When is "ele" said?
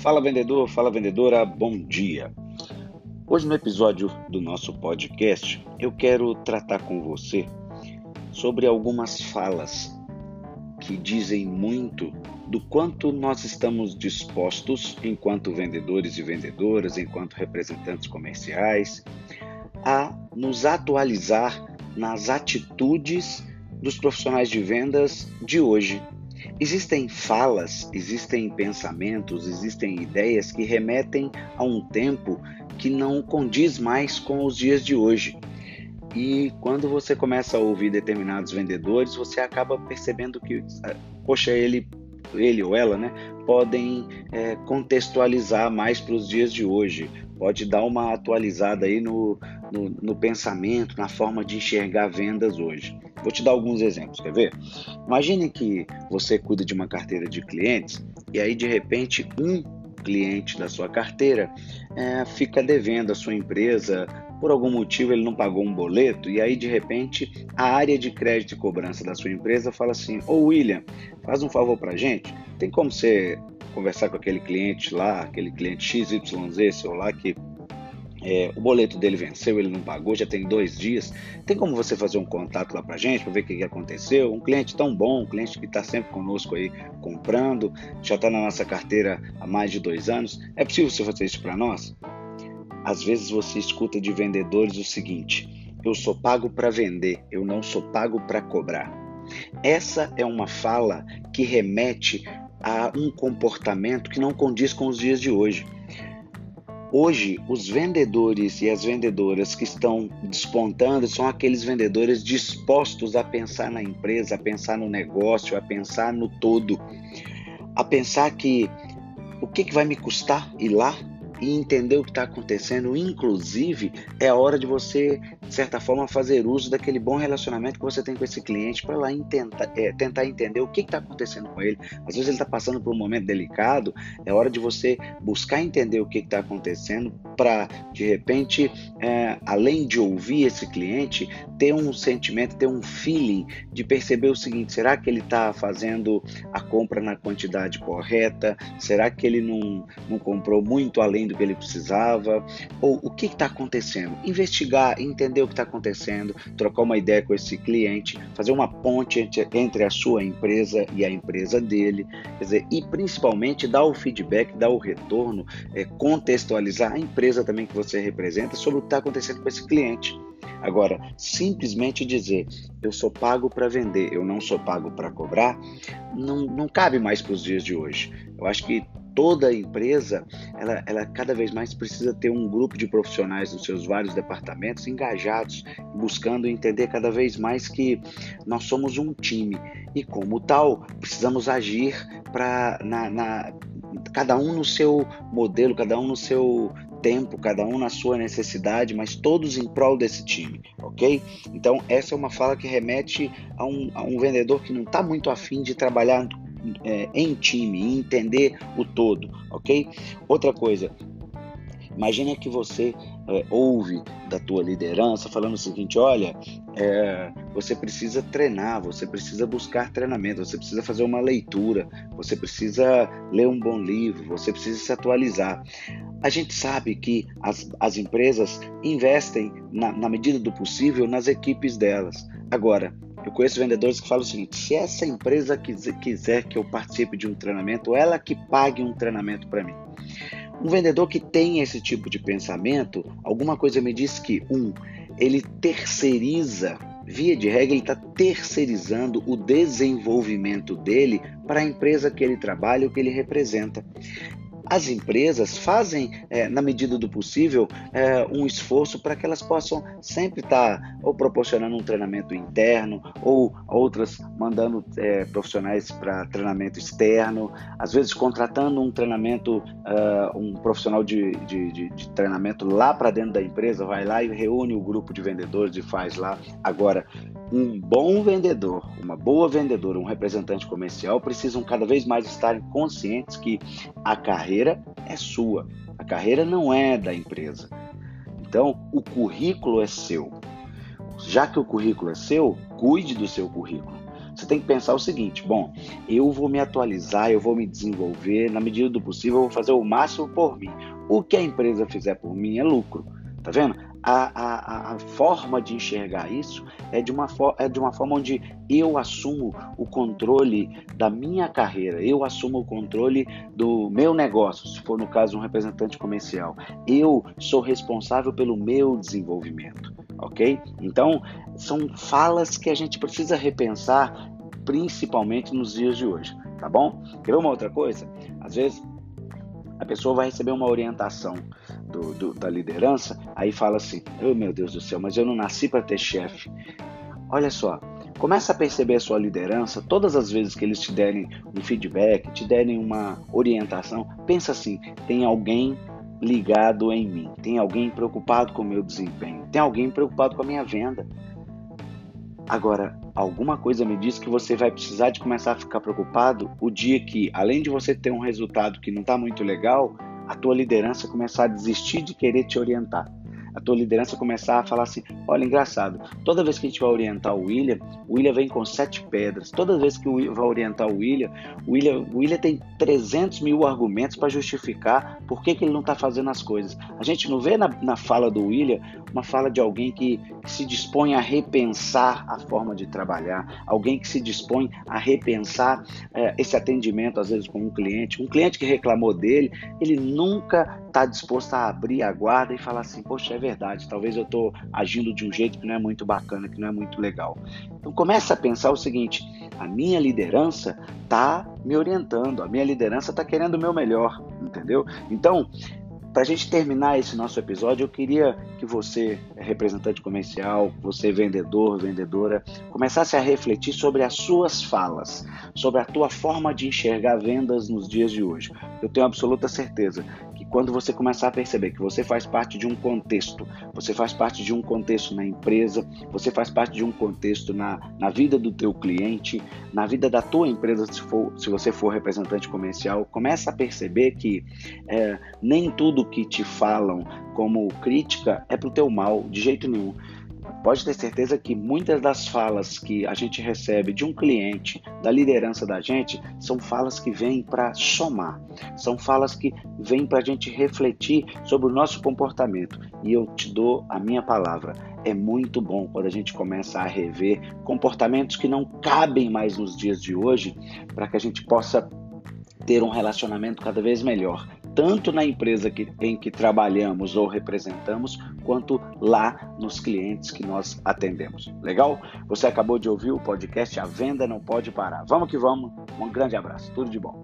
41.52-41.86, 42.34-42.62, 65.12-65.22, 79.58-79.68, 131.62-131.78, 132.28-132.30, 145.08-145.20, 149.26-149.40, 151.42-151.54, 245.18-245.42, 247.74-247.80, 252.22-252.36, 253.00-253.10, 375.64-375.72, 389.80-389.96